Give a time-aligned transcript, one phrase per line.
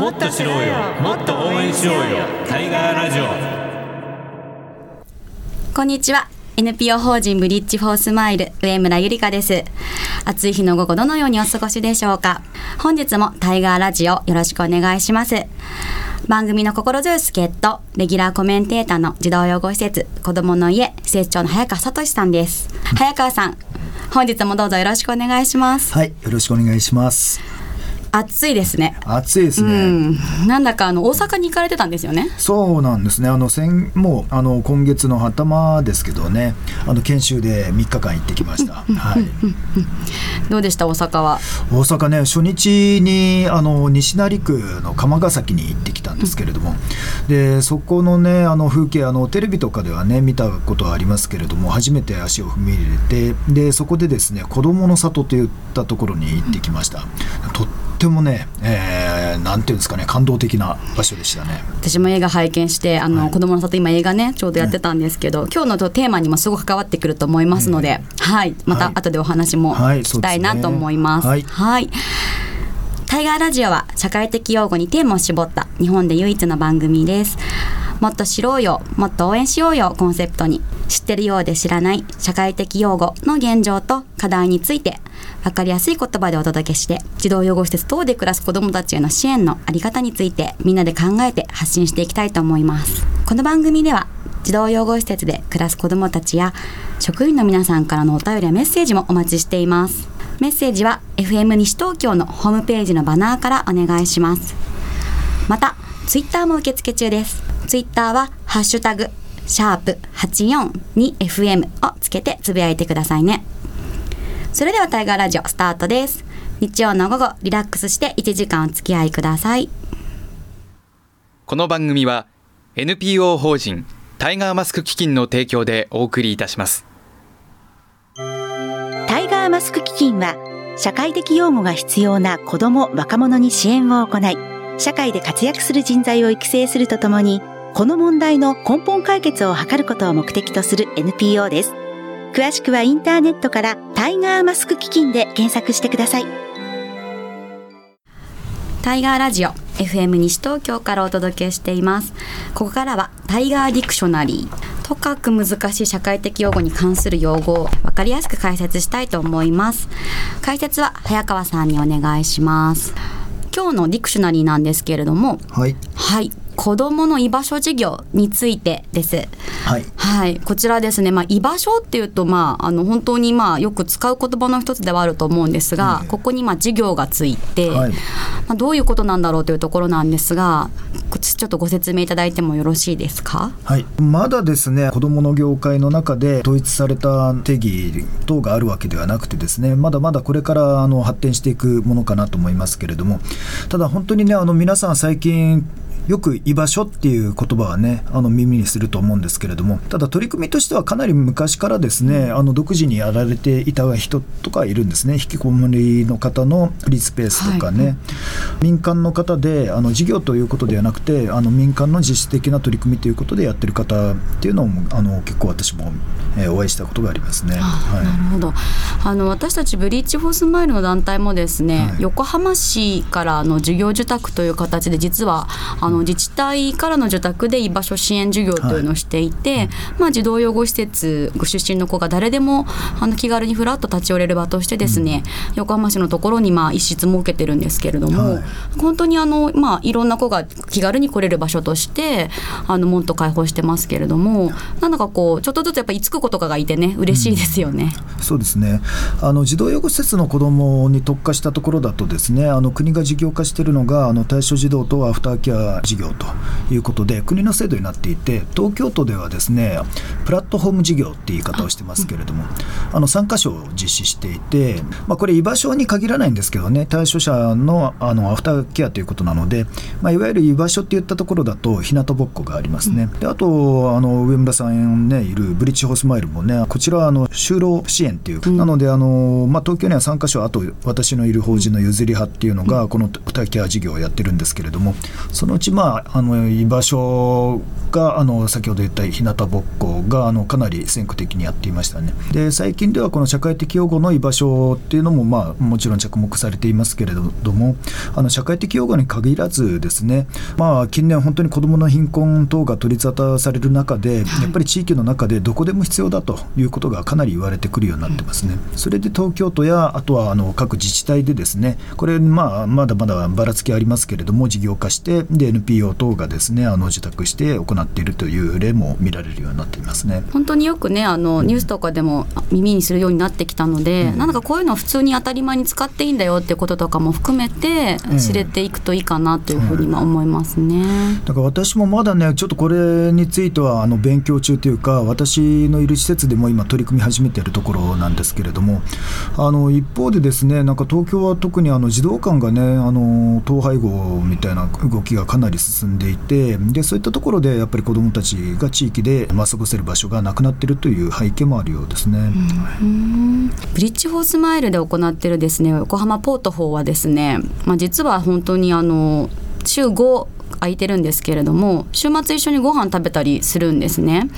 [0.00, 0.74] もっと知ろうよ。
[1.02, 2.00] もっと応援しようよ。
[2.48, 3.24] タイガーラジオ。
[5.74, 6.26] こんにちは。
[6.56, 9.62] NPO 法人ブリッジフォースマイル上村ゆりかです。
[10.24, 12.40] 暑い日の午後どのようにお過ごしでしょうか。
[12.78, 15.34] 本日もタイガーラジオよろしくお願いします。
[16.26, 22.70] 番組の心強い助っ人レギュラーコメンテーターの児童養護施設子どもの家施設長の早川聡さんです。
[22.96, 23.58] 早川さん
[24.14, 25.92] 本日もどうぞよろしくお願いします。
[25.92, 27.59] はい、よろしくお願いします。
[28.12, 29.72] 暑いですね暑いですね。
[29.72, 33.28] うんなんだかあの大阪に行かれてたんですよねそうなんですね。
[33.28, 36.54] あの先もうあの今月の頭ですけどね、
[36.86, 38.74] あの研修で3日間行ってきました。
[38.74, 39.24] はい。
[40.50, 41.38] どうでした大阪は？
[41.70, 46.74] 大阪ね初日にあの西成区の釜ヶ崎に行ってきたんですけれども、
[47.28, 57.00] でそこのねあの風景あのテレビとかではね見たことはありますけれども初めて足を踏み入れてでそこでですね子どもの里といったところに行ってきました。
[57.52, 57.66] と
[58.00, 61.62] ってもね、えーなんていうんですかね感動的な場所でしたね。
[61.80, 63.30] 私も映画拝見してあの、はい。
[63.30, 68.54] 子供の里今映画ねちょうどやってたんですけど、今日のテーマにもすごく関わってくると思いますので、はい。
[68.64, 68.94] またはい。
[68.94, 71.28] 後でお話もはい聞きたいなと思います。
[71.28, 71.90] はいですね。
[73.06, 77.36] タイガーラジオは社会的用語にテーマを絞った日本で唯一の番組です。
[78.00, 84.98] もっと知ろうよ、もっと応援しようよをコンセプトに知ってるようで知らない社会的用語の現状と課題について
[85.44, 93.06] 分かりやすい言葉でお届けして児童養護施設等で暮らす子どもたちへの支援のあり方についてみんなで考えて発信していきたいと思います。
[93.24, 94.08] この番組では
[94.42, 96.52] 児童養護施設で暮らす子どもたちや
[96.98, 100.08] 職員の皆さんからのお便りやメッセージもお待ちしています。
[100.40, 104.54] メッセージは FM 西東京のホームページのバナーからお願いします。
[105.48, 107.42] また、ツイッターも受付中です。
[107.66, 109.10] ツイッターは、ハッシュタグ、
[109.50, 113.44] シャープ 842FM をつけてつぶやいてくださいね。
[114.52, 116.24] それではタイガーラジオスタートです。
[116.60, 119.68] 日曜の午後、リラックスして1時間お付き合いください。
[121.46, 122.28] この番組は
[122.76, 123.84] NPO 法人
[124.18, 126.86] タイガーマスク基金の提供でお送りいたします
[128.14, 130.36] タイガーマスク基金は
[130.78, 134.36] 社会的養護が必要な子ども若者に支援を行い
[134.78, 137.42] 社会で活躍する人材を育成するとともに
[137.74, 141.72] この問題の根本解決を図ることを目的とする NPO です。
[142.34, 146.26] 詳しくはインターネットからタイガーマスク基金で検索してください。
[148.82, 152.12] タイガーラジオ FM 西東京からお届けしています。
[152.54, 154.70] ここからはタイガーディクショナリー。
[154.82, 159.88] とかく難しい社会的用語に関する用語を分かりやすく解説したいと思います。
[160.42, 162.92] 解説は早川さんにお願いします。
[163.54, 165.76] 今日のディクショナリーなんですけれどもはい。
[165.94, 169.16] はい子どもの居場所事業についてです。
[169.64, 169.84] はい。
[169.96, 177.92] はい、こちらですね、まあ、居場所っていうと、まあ、あの本当にまあよく使う言葉の一つではあると思うんですが、ええここにまあ事業がついて、はい。
[177.92, 177.96] ま
[178.50, 180.68] あ、どういうことなんだろうというところなんですが
[181.18, 183.52] ちょっとご説明いただいてもよろしいですか？
[183.64, 193.18] はい、まだですね子どもの業界の中で統一された定義等があるわけではなくてですねまだまだこれからあの発展していくものかなと思いますけれども
[193.70, 195.66] ただ本当にねあの皆さん最近
[196.06, 205.14] よく居場所っていう言葉はねあの耳にすると思うんですけれどもただ取り組みとしてはかなり昔からですねあの独自にやられていた人とかいるんですね。
[205.14, 207.96] 引きこもりの方のフリースペースとかね、はい
[208.62, 215.92] 民間の方であの事業ということではなくてあの民間の実質的な取り組みということでやってる方っていうのもあの結構私も、
[216.36, 217.52] えーお会いしたことがありますね。
[217.52, 218.52] なるはほど。
[219.04, 222.02] あの私たちブリーチフォースマイルの団体もですね、はい。
[222.02, 225.48] 横浜市からの事業受託という形で実は
[225.80, 229.68] あの自治体からの受託で居場所支援事業というのをしていて、
[229.98, 232.66] まあ、児童養護施設ご出身の子が誰でも
[233.00, 235.22] あの気軽にふらっと立ち寄れる場としてですね、
[235.54, 238.42] 横浜市のところにまあ一室設けてるんですけれども、はい。
[238.78, 242.30] 本当にあの、まあ、いろんな子が気軽に来れる場所として
[242.66, 247.92] あの門と開放してますけれどもなんだかこうちょっとずつやっぱり居つくことがいてね嬉しいですよね。
[248.18, 248.80] い、そうですね。
[249.20, 256.26] あの児童養護施設の子どもに特化したところだとですねあの国が事業化しているのがあの対象児童とアフターケア事業と
[256.72, 259.78] いうことで国の制度になっていて東京都ではですね
[260.24, 262.44] プラットフォーム事業って言い方をしてますけれども
[262.92, 269.66] あの3箇所実施していて、まあ、これ居場所に限らないんですけどね対象者のあのアフターケアということなので、
[270.02, 284.94] まあ、いわゆる居場所っていったところだと日向ぼっこがありますね、であとあの上村さんねいるブリッジホースマイルもねこちらはあの就労支援っていう、うん、なのであの、まあ、東京には3か所あと私のいる法人の譲り派っていうのがこのタイケア事業をやってるんですけれども
[285.32, 292.12] そのうちまああの居場所があの先ほど言った日向ぼっこがあのかなり先駆的にやっていましたね。
[292.32, 297.76] で最近ではこの社会的養護の居場所っていうのもまあもちろん着目されていますけれども
[298.14, 300.26] あの社会的養護に限らずですね
[300.56, 308.56] まあ近年本当に子どもの貧困等が取り沙汰される中でやっぱり地域の中でどこでも必要だということがかなり言われてくるようになってますね。
[308.76, 320.22] それで東京都やあとはあの各自治体でですねこれまあまだまだばらつきありますけれども事業化してで NPO 等がですねあの受託して行っているという例も見られるようになっていますね。
[320.32, 338.82] 本当によくねあのニュースとかでも耳にするようになってきたので、うん、なんかこういうのを普通に当たり前に使っていいんだよってこととかも含めて知れていくといいかなというふうに思いますね、うん、だから私もまだねちょっとこれについてはあの勉強中というか私のいる施設でも今取り組み始めているところなんですけれども
[339.36, 352.32] あの一方でですねなんか東京は特にあの児童館がねあの統廃合みたいな動きがかなり進んでいてでそういったところでやっぱり子どもたちが地域で、まあ、過ごせる場所がなくなっているという背景もあるようですね。
[353.74, 359.28] ブリッジホースマイルで行っているですね横浜ポート法はですね、まあ、実は本当にあの
[359.64, 360.26] 週5
[360.58, 364.28] 空いてるんですけれども週末一緒にご飯食べたりするんですね。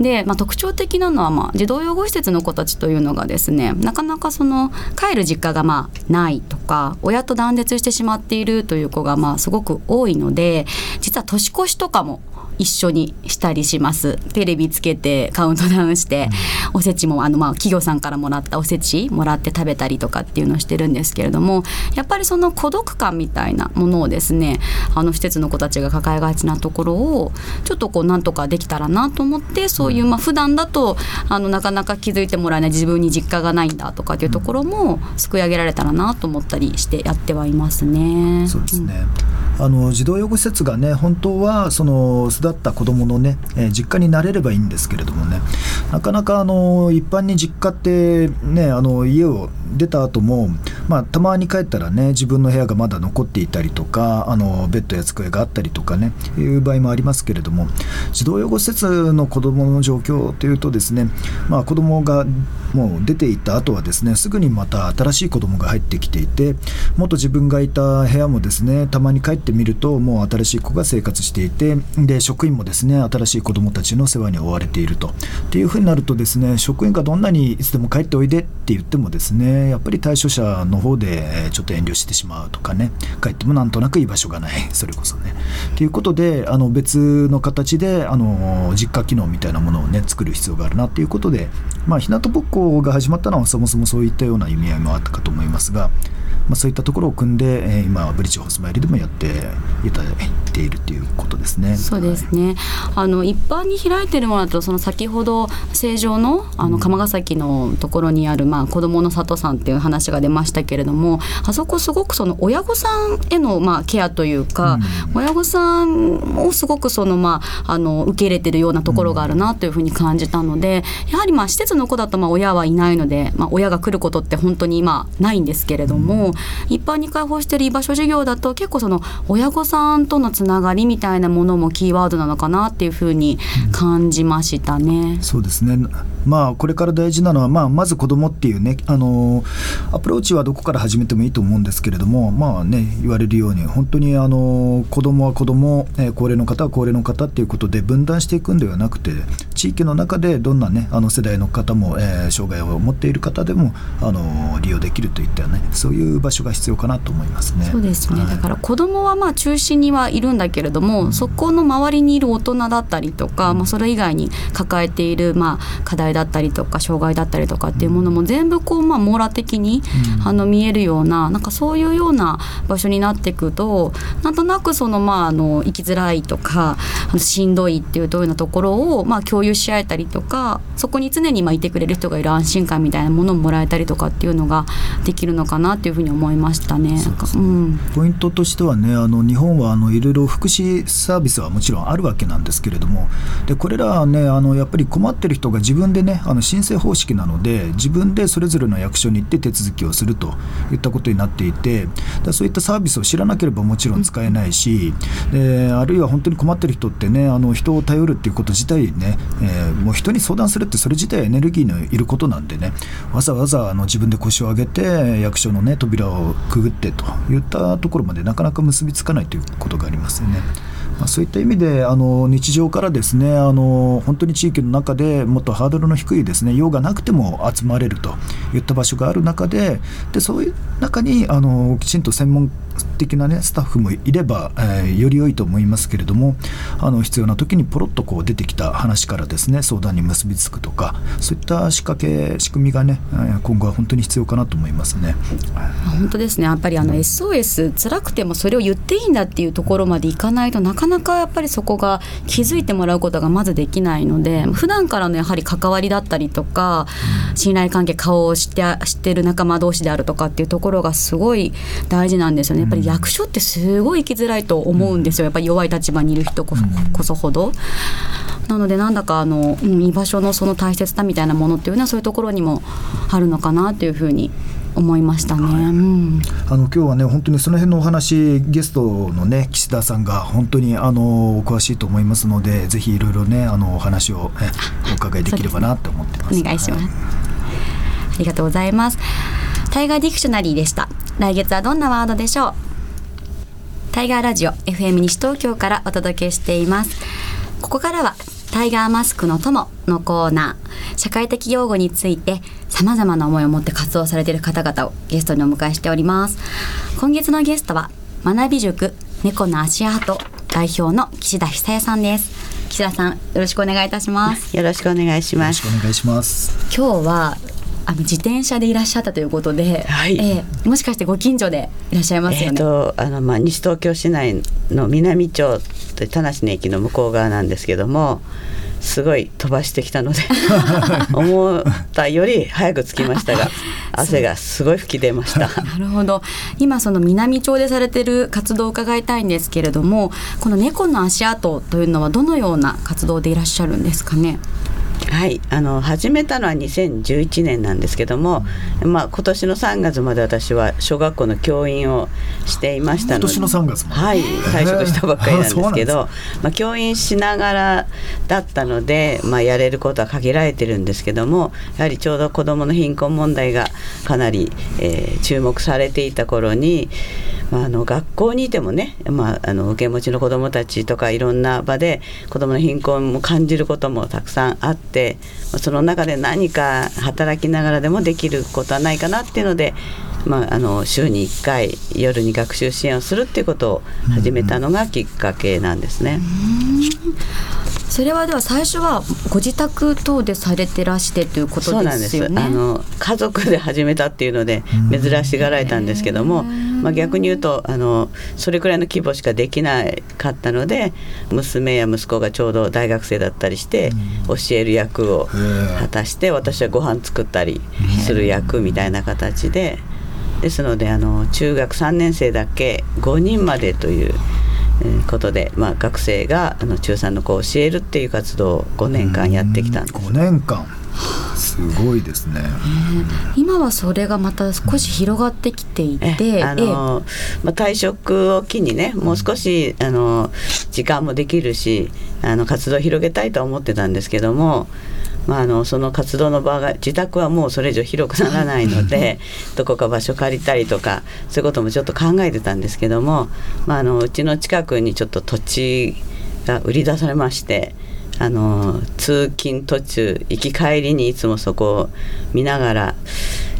[0.00, 10.66] で、まあ、特徴的なのは、まあ、児童養護施設の子たちというのがですねなかなかその帰る実家がまあないとか親と断絶してしまっているという子がまあすごく多いので
[11.00, 12.20] 実は年越しとかも
[12.58, 14.16] 一緒にしたりします。
[14.32, 16.28] テレビつけてカウントダウンして、
[16.74, 21.62] おせちもあのまあ企業さんからもらったおせちもらって食べたりとかっていうのをしてるんですけれども
[21.94, 24.58] やっぱりその孤独感みたいなものをですね
[24.94, 27.32] あの施設の子たちが抱えがちなところを
[27.64, 30.96] ちょっとこうなんとかできたらなと思ってそういうまあ普段だと
[31.28, 38.46] あのなかなか気づいてもらえない自分に実家がないんだとかっていうところもすくい上げられたらなと思ったりしてやってはいますね。
[38.48, 45.40] そうですね、うん、あの児童養護施設がね本当はその巣立った子どものね、えー、実家になれればいいんですけれどもね。
[45.92, 50.48] なかなかあの一般に実家ってねあの家を出た後も
[50.86, 57.68] まあたまに帰ったらね自分の部屋がまだ残っていたりとかあのベッドや机があったりとかねいう場合もありますけれども
[58.12, 61.08] 児童養護施設の子どもの状況というとですね
[61.48, 62.26] まあ子どもが
[62.74, 66.54] もう出ていった後はですねすぐにまた新しい子どもが入ってきていて
[66.96, 75.12] 元自分がいた部屋もですねたまに帰っててみるともう新しい子が生活していてで職員もですね新しい子どもたちの世話に追われているとっ
[75.50, 82.92] ていうふうになるとですね職員がどんなにいつでも帰っておいでって言ってもですねやっぱり対象者の方でちょっと遠慮してしまうとかね
[83.22, 85.34] 帰ってもなんとなく居場所がないそれこそね。
[85.76, 91.48] ということであの別の形であの実家機能みたいなものをね作る必要があるなということで
[91.86, 95.90] まあ日向ぼっこが始まったのはそもそもそういったような意味合いもあったかと思いますが。
[96.48, 99.26] まあ、そういったところを組んで、えー、今ブリッジホースマイルでもやって
[99.84, 100.14] いただい
[100.52, 101.76] ているということですね。
[101.76, 102.54] そうですね。
[102.54, 114.78] はい、あの一般に開いているものだとその先ほど正常のあの釜ヶ崎のところにある、まあ子供の里さんっていう話が出ましたけれども、あそこすごくその親御さんへのまあケアというか、
[115.14, 126.32] うん、親御さんをすごくそのまああの受け入れてるようなところがあるなというふうに感じたので、やはりまあ施設の子だとまあ親はいないので、まあ親が来ることって本当にまあないんですけれども。
[126.68, 133.38] 一般に開放している居場所事業だと結構その親御さんとのつながりみたいなものもキーワードなのかなっていうふうに
[133.72, 135.16] 感じましたね。
[135.16, 135.78] うん、そうですね
[136.26, 139.42] まあこれから大事なのは、まあ、まず子どもっていうねあの
[139.92, 149.12] アプローチはどこから始めてもいいと思うんですけれどもまあね言われるように本当にあの子どもは子ども、えー、高齢の方は高齢の方っていうことで分断していくんではなくて
[149.54, 157.64] 地域の中でどんなねあの世代の方も、えー、障害を持っている方でもあの利用できるといったねそういう場所が必要かなと思いますね。
[157.64, 169.82] そうですね、はい、だから子どもはまあ中心にはいるんだけれども、うん、そこの周りにいる大人だったりとか、まあ、それ以外に抱えているまあ課題だったりとか障害だったりとかっていうものも全部こうまあ網羅的に、
[170.20, 173.92] うん、あの見えるようななんかそういうような場所になっていくと
[174.22, 176.76] なんとなくそのまああの生きづらいとか
[177.08, 184.64] あのしんどいっていうようなところをまあ共有し合えたりとかそこに常にまあいてくれる人がいる安心感みたいなものをもらえたりとかっていうのが
[185.04, 186.17] できるのかなっていうふうに思いま
[186.52, 187.00] したね。
[187.34, 193.08] うん、ポイントとしてはねあの日本はあのいろいろ福祉サービスはもちろんあるわけなんですけれども
[193.46, 200.34] でこれらはねあのやっぱり困ってる人が自分でねあの申請方式なので自分でそれぞれの役所に行って手続きをすると
[200.72, 201.88] いったことになっていて
[202.24, 204.92] だそういったサービスを知らなければもちろん使えないし、
[205.32, 212.72] であるいは本当に困ってる人ってねあの人を頼るっていうこと自体ねえー、もう人に相談するってそれ自体エネルギーのいることなんでね
[213.12, 220.40] わざわざあの自分で腰を上げて役所の、ね、扉をくぐってといったところまでなかなか結びつかないということがありますよね。
[220.98, 228.16] まあ、そういった意味であの日常からですねあの本当に地域の中でもっとハードルの低いですね用がなくても集まれると
[228.52, 229.80] いった場所がある中で
[230.12, 232.50] でそういう中にあのきちんと専門
[232.84, 236.36] 的な、ね、スタッフもいれば、えー、より良いと思いますけれども
[236.78, 243.00] あの必要な時にポロッとこう出てきた話からですね相談に結びつくとかそういった仕掛け仕組みがね
[243.42, 245.14] 今後は本当に必要かなと思いますね。
[245.98, 256.86] 本当ですねやっぱりあの SOS 辛くてもそれを言っていいんだっていうところまでいかないとなかなかやっぱりそこが気づいてもらうことがまずできないので普段からのやはり関わりだったりとか
[257.34, 261.52] 信頼関係顔を知って知ってる仲間同士であるとかっていうところがすごい
[261.88, 265.24] 大事なんですよねっぱり役所ってすごい生きづらいと思うんですよ。
[265.24, 266.56] やっぱり弱い立場にいる人こ
[267.02, 267.52] そほど。
[268.48, 272.62] なのでなんだかあの、うん、居場所のその大切さみたいなものっていうのはそういうところにも
[273.10, 274.30] あるのかなというふうに
[274.74, 275.64] 思いましたね、はい。
[275.64, 284.30] うん、あの今日はね本当にその辺のお話ゲストのね岸田さんが本当にあのお詳しいと思いますのでぜひいろいろねあのお話を
[284.90, 286.40] お伺いできればなと思ってます。
[286.40, 286.92] お願いします、はい、
[288.14, 288.98] ありがとうございます。
[289.70, 290.88] タイガーディクショナリーでした。
[291.18, 292.54] 来月はどんなワードでしょう？
[293.92, 296.96] タイガーラジオ FM 西東京からお届けしています。
[297.60, 298.14] ここからは
[298.52, 306.38] タイガーマスクの友のコーナー社会的用語についてさまざまな思いを持って活動されている方々をゲストにお迎えしております
[306.98, 307.90] 今月のゲストは
[308.24, 312.30] 学び塾猫の足跡代表の岸田久也さんです
[312.70, 317.36] 岸田さんよろしくお願いいたしますよろしくお願いしますよろしくお願いします今日は
[317.88, 322.60] あの自転車でいらっしゃったということで、はい、えー、もしかしてご近所でいらっしゃいますよね？
[322.60, 325.58] えー、とあのまあ西東京市内の南町
[325.96, 328.20] と田無の駅の向こう側なんですけども。
[328.80, 330.20] すごい飛ばしてきたので
[331.12, 333.50] 思ったより早く着きましたが
[333.90, 336.22] 汗がすごい吹き出ましたなるほど
[336.58, 344.38] 今その南町でされてる活動を伺いたいんですけれどもこの猫の足跡というのはどのような活動でいらっしゃるんですかね？
[345.10, 345.40] はい。
[345.50, 348.44] あの始めたのは2011年なんですけども、
[348.82, 352.08] まあ、今年の3月まで私は小学校の教員を
[352.46, 354.20] していましたので今年の3月はい。
[354.20, 356.08] 退職したばっかりなんですけど
[356.42, 357.86] まあ、教員しながら
[358.26, 363.66] だったので、まあ、やれることは限られてるんですけどもやはりちょうど子どもの貧困問題が
[364.04, 364.50] かなり、
[364.80, 366.88] えー、注目されていた頃に、
[367.50, 372.00] まあ、あの学校にいてもね、まあ、あの受け持ちの子どもたちとかいろんな場で
[372.30, 374.87] 子どもの貧困も感じることもたくさんあって
[375.58, 379.74] その中で何か働きながらでもできることはないかなっていうので、
[380.28, 383.82] まあ、あの週に1回夜に学習支援をするっていうことを
[384.14, 386.20] 始めたのがきっかけなんですね。
[387.88, 392.42] それはでは最初はご自宅等でされてらしてということですよね。
[392.42, 399.84] あの家族で始めたっていうので珍しがられたんですけども、まあ、逆に言うとあのそれくらいの規模しかできな
[400.18, 400.92] かったので
[401.30, 403.90] 娘や息子がちょうど大学生だったりして
[404.28, 405.26] 教える役を
[405.80, 407.60] 果たして私はご飯作ったり
[408.04, 409.78] する役みたいな形で
[410.40, 414.14] ですのであの中学3年生だけ5人までという。
[415.10, 419.98] ことで、まあ、学生があの中3の子を教えるっていう活動を5年間やってきたんです。
[419.98, 420.64] 5年間
[421.36, 423.04] すごいですね、えー、
[423.36, 427.02] 今はそれがまた少し広がってきていて、あの
[427.44, 430.30] まあ、退職を機にねもう少しあの
[430.72, 431.90] 時間もできるし
[432.22, 434.66] あの活動を広げたいと思ってたんですけども
[435.28, 439.20] まあ、あのその活動の場が自宅はもうそれ以上広くならないので
[439.56, 443.28] どこか場所借りたりとかそういうこともちょっと考えてたんですけども、
[443.66, 445.96] まあ、あのうちの近くにちょっと土地
[446.46, 447.74] が売り出されまして。
[448.20, 451.90] あの通勤途中行き帰りにいつもそこを
[452.32, 452.94] 見ながら、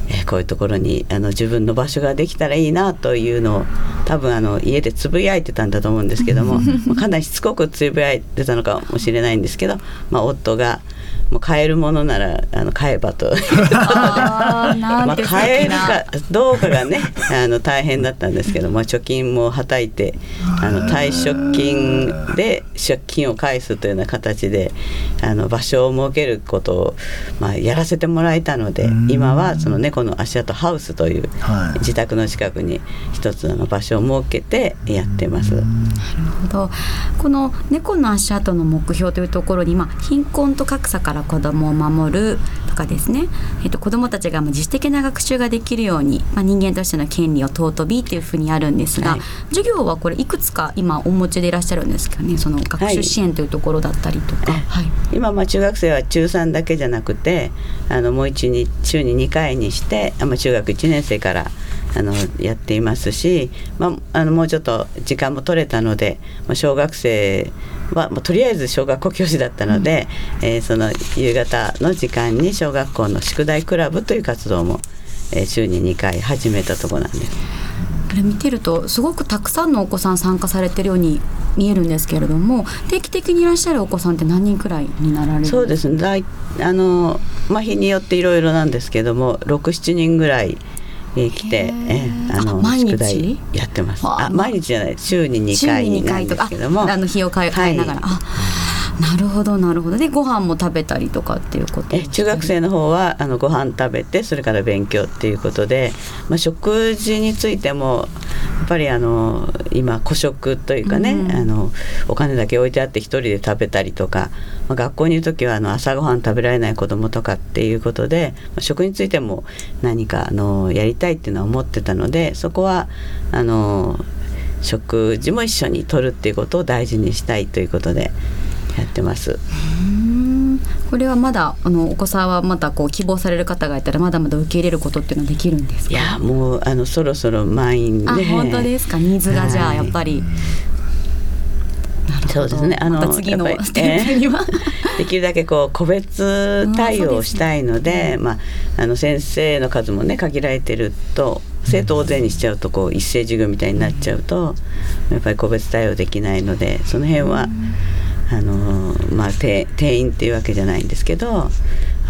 [0.08, 3.64] えー、こういうところにあの自分の場所ができたらいいなというのを
[4.06, 6.60] 多分あの家でつぶやいてたんだと思うんですけども
[6.96, 9.78] かなりしつこくつぶやいてたのかもしれないんですけど、
[10.10, 10.80] まあ、夫が
[11.30, 13.26] もう買えるものならあの買えばと。
[13.26, 17.00] いうことでまあ買えるかどうかがね
[17.30, 20.14] あの大変だったんですけど、まあ、貯金もはたいて
[20.62, 24.72] あの退職金で借金を返すというような形で
[25.22, 26.94] あの場所を設けることを、
[27.40, 31.78] まあ、やらせてもらえたので今はその猫猫の足跡ハウスというはい。
[31.80, 32.80] 自宅の近くに
[33.12, 35.54] 一つの場所を設けてやってます。
[35.54, 35.64] なる
[36.42, 36.70] ほど。
[37.18, 42.38] この猫の足跡の目標というところに、まあ、貧困と格差から子どもを守る
[42.68, 43.28] とかですね、
[43.64, 49.20] えっと、子どもたちがまあ自主的な学習ができるように、まあ、人間としての権利を尊びっていうふうにあるんですが、はい。
[49.48, 52.38] 授業はこれいくつか今お持ちでいらっしゃるんですかね？
[52.38, 54.52] その学習支援というところだったりとか。
[54.52, 54.90] はい。
[55.12, 57.50] 今まあ中学生は中3だけじゃなくて
[57.88, 59.87] あのもう一日週に2回にして
[60.20, 61.50] あまあ中学1年生から
[61.96, 67.50] あのやっていますし、まあ、あのもうちょっと時間も取れたので、まあ、小学生
[67.92, 70.06] は、まあ、とりあえず小学校教師だったので、
[70.42, 74.80] えーその夕方の時間に小学校の宿題クラブという活動も、
[75.32, 77.32] えー週に2回始めたところなんです。
[78.08, 81.20] これ見てるとすごくたくさんのお子さん参加されてるように
[81.56, 85.96] 見えるんですけれども定期的にいらっしゃるお子さんって何人くらいになられるそうですね。
[85.98, 86.24] 大
[86.60, 90.56] あの、まあ、日によっていろいろなんですけども67人ぐらい、
[91.16, 93.38] えー来て、えーあのあ毎日？
[93.52, 94.06] やってます。
[94.06, 96.82] ああ毎日じゃない週に2週に2回なんで回とかすけども。
[96.82, 98.20] ああの日を変えながら、あ
[99.00, 99.96] なるほどなるほど。
[99.96, 101.96] でご飯も食べたりとかっていうこと？
[101.96, 105.92] え中学生の方はあのご飯食べてそれから勉強っていうことで、
[106.28, 108.08] まあ、食事についても
[108.58, 111.32] やっぱりあの今孤食というかね、うん。
[111.32, 111.70] あの
[112.08, 114.30] お金だけ置いてあって一人で食べたりとか、
[114.68, 119.44] まあ、学校にいる時はあの朝ごはん食べられない子どもとかっていうことで、まあ、食についても
[119.80, 122.88] 何かあのやりたいっていうのは思ってたのでそこは
[123.30, 124.04] あの
[124.60, 128.10] 食事も一緒にとるっていうことを大事にしたいということで
[128.78, 129.38] やってます。
[129.80, 135.94] うんこれはまだあのお子さんはまたこう希望される方がいたらまだまだ受け入れることっていうのはできるんですか？
[135.94, 138.10] いやもうあのそろそろ満員で。
[138.10, 138.98] あ本当ですか？
[138.98, 140.22] ニーズがじゃあはいやっぱり、
[142.08, 142.28] なるほど。
[142.28, 142.76] そうですね。
[142.80, 144.44] あのまた次のステップには、
[144.96, 148.38] できるだけこう個別対応をしたいので,、まあ、
[148.78, 154.54] あの先生の数もね限られてると生徒大勢にしちゃうとこう一斉授業みたいになっちゃうと
[155.10, 157.46] やっぱり個別対応できないのでその辺は、
[158.30, 161.48] あのまあ、定員っていうわけじゃないんですけど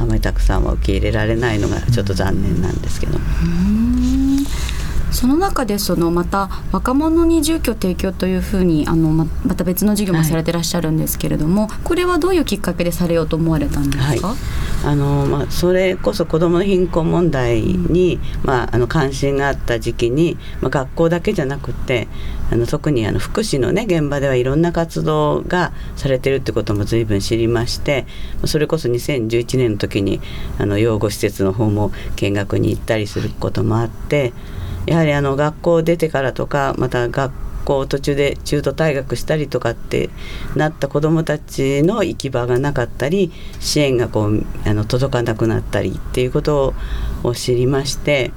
[0.00, 3.18] あまりたくさんは受け入れられないのがちょっと残念なんですけど。
[3.18, 4.44] うん
[5.10, 14.38] その中でそのまた若者に住居提供というふうにあのままた別の授業もされてらっしゃるんですけれども、これはどういうきっかけでされようと思われたんですか、はい。
[14.84, 22.06] あのまあ、それこそ子どもの貧困問題に、まあ、あの関心があった時期に、まあ、学校だけじゃなくて
[22.50, 28.06] あの特にあの福祉の、ね、現場ではいろんな活動がされてるってことも随分知りまして
[28.44, 30.20] それこそ2011年の時に
[30.58, 34.32] あの養護施設の方も見学に行ったりすることもあって
[34.88, 37.33] やはりあの学校出てからとかまた学
[37.66, 40.09] 校途中で中途退学したりとかって
[40.57, 46.74] なった子どもたちの行き場がなかったり支援がこうあの届かなくなったりっていうこと
[47.22, 48.33] を知りまして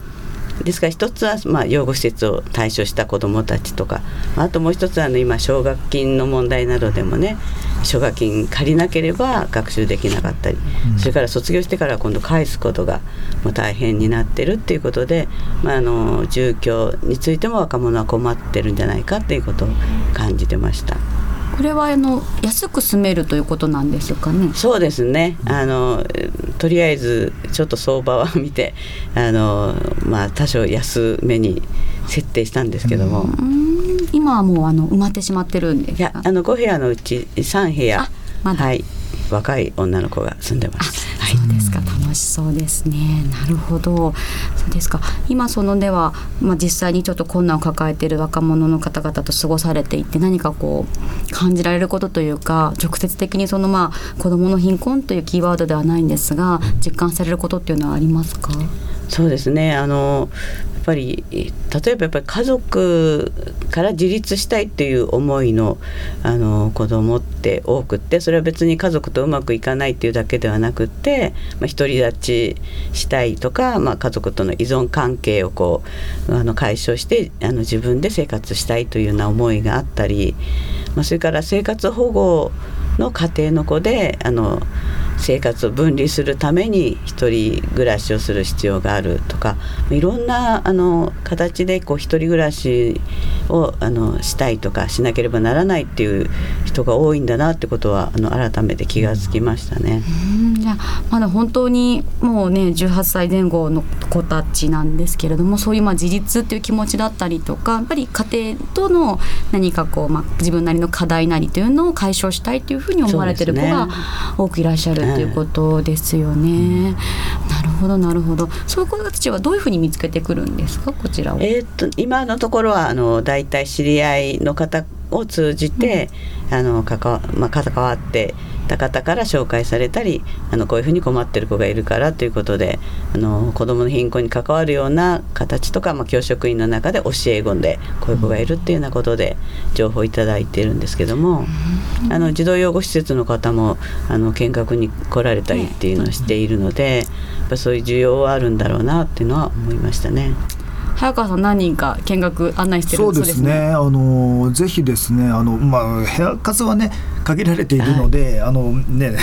[0.63, 4.01] ですから一つは、まあ、養護施設を対象した子どもたちとか
[4.35, 7.37] あともう一つはあの今奨学金の問題などでもね
[7.83, 10.57] 奨学金借りなければ学習できなかったり、
[10.99, 13.01] それから卒業してから今度返すことが
[13.43, 15.27] もう大変になってるっていうことで、
[15.63, 19.67] まあ、あの住居についても若者は困ってるんじゃないかっていうことを
[20.13, 20.97] 感じてました。
[21.61, 24.51] これはあの安く住めるということなんですかね？
[24.55, 25.37] そうですね。
[25.45, 26.03] あの
[26.57, 28.73] とりあえずちょっと相場は見て
[29.13, 29.75] あの、
[30.07, 31.61] まあ、多少安めに
[32.07, 33.97] 設定したんですけども、うん。
[34.11, 35.97] 今はもうあの埋まってしまってるんですか？
[35.99, 38.01] いやあの5部屋のうち3部屋。
[38.01, 38.09] あ
[38.41, 38.65] まだ。
[38.65, 38.83] はい、
[39.29, 41.05] 若い女の子が住んでます。
[41.19, 41.79] はいそうですか
[42.13, 43.23] しそうですね。
[43.31, 44.13] なるほど。
[44.57, 44.99] そうですか。
[45.29, 58.51] 今そのでは、まあ、実際にちょっと困難を抱えている若者の方々と過ごされていて何かこう感じられることというか直接的にそのまあ子どもの貧困というキーワードではないんですが実感されることっていうのはありますか？
[59.11, 59.75] そうですね。
[59.75, 60.29] あの
[60.73, 63.31] やっぱり例えばやっぱり家族
[63.69, 65.77] から自立したいっていう思いの
[66.23, 72.55] あの子供って多くってそれは別に家族とうまくいかないっていうだけではなくって、まあ、独り立ち
[72.93, 75.83] したいとか、まあ、家族との依存関係をこ
[76.29, 80.35] うあの解消してあの自分で生活したいというような思いがあったり、
[80.95, 82.51] まあ、それから生活保護
[82.97, 84.61] の家庭の子であの
[85.17, 89.55] 生活を分離するために一人暮らしをする必要があるとか
[89.89, 92.99] いろんなあの形でこう一人暮らし
[93.49, 96.29] をあのしたいとかしなければならないっていう
[96.65, 100.03] 人が多いんだなってことはあの改めて気がつきましたね。
[100.35, 109.19] うんじゃあまだ本当にもうね18歳前後の子たちなんですけれどもそういうまあ自立っていう気持ちだったりとかやっぱり家庭との
[109.51, 113.87] 何かこう、まあ、自分なりの課題なりというのを解消したいというふうに思われてる子が
[114.37, 116.91] 多くいらっしゃるっていうことですよね。
[117.49, 118.49] なるほどなるほど。
[118.67, 120.93] そういう子たちはどういうふうに見つけてくるんですか？
[120.93, 121.39] こちらを。
[121.41, 126.09] えっと今のところはあの大体知り合いの方を通じて、
[126.49, 128.33] あの関わ,、まあ、関わって
[128.67, 132.79] た方から紹介されたりあのこういうふうに困ってる子がいるからということで
[133.13, 139.37] あの子どもの貧困に関わるような形とか、まあ、教職員の中で教え子でこういう子がいるっていうようなことで
[139.73, 141.45] 情報をいただいてるんですけども、
[142.09, 143.77] あの児童養護施設の方も
[144.09, 146.99] あの見学に来られたりっていうのをしているので、
[147.39, 150.33] やっぱそういう需要はあるんだろうなっていうのは思いましたね。
[150.95, 153.69] 早川さん何人か見学案内してるそうですね。
[153.69, 156.91] あのぜひですね、あのまあ部屋数はね
[157.23, 159.15] 限られているので、あのね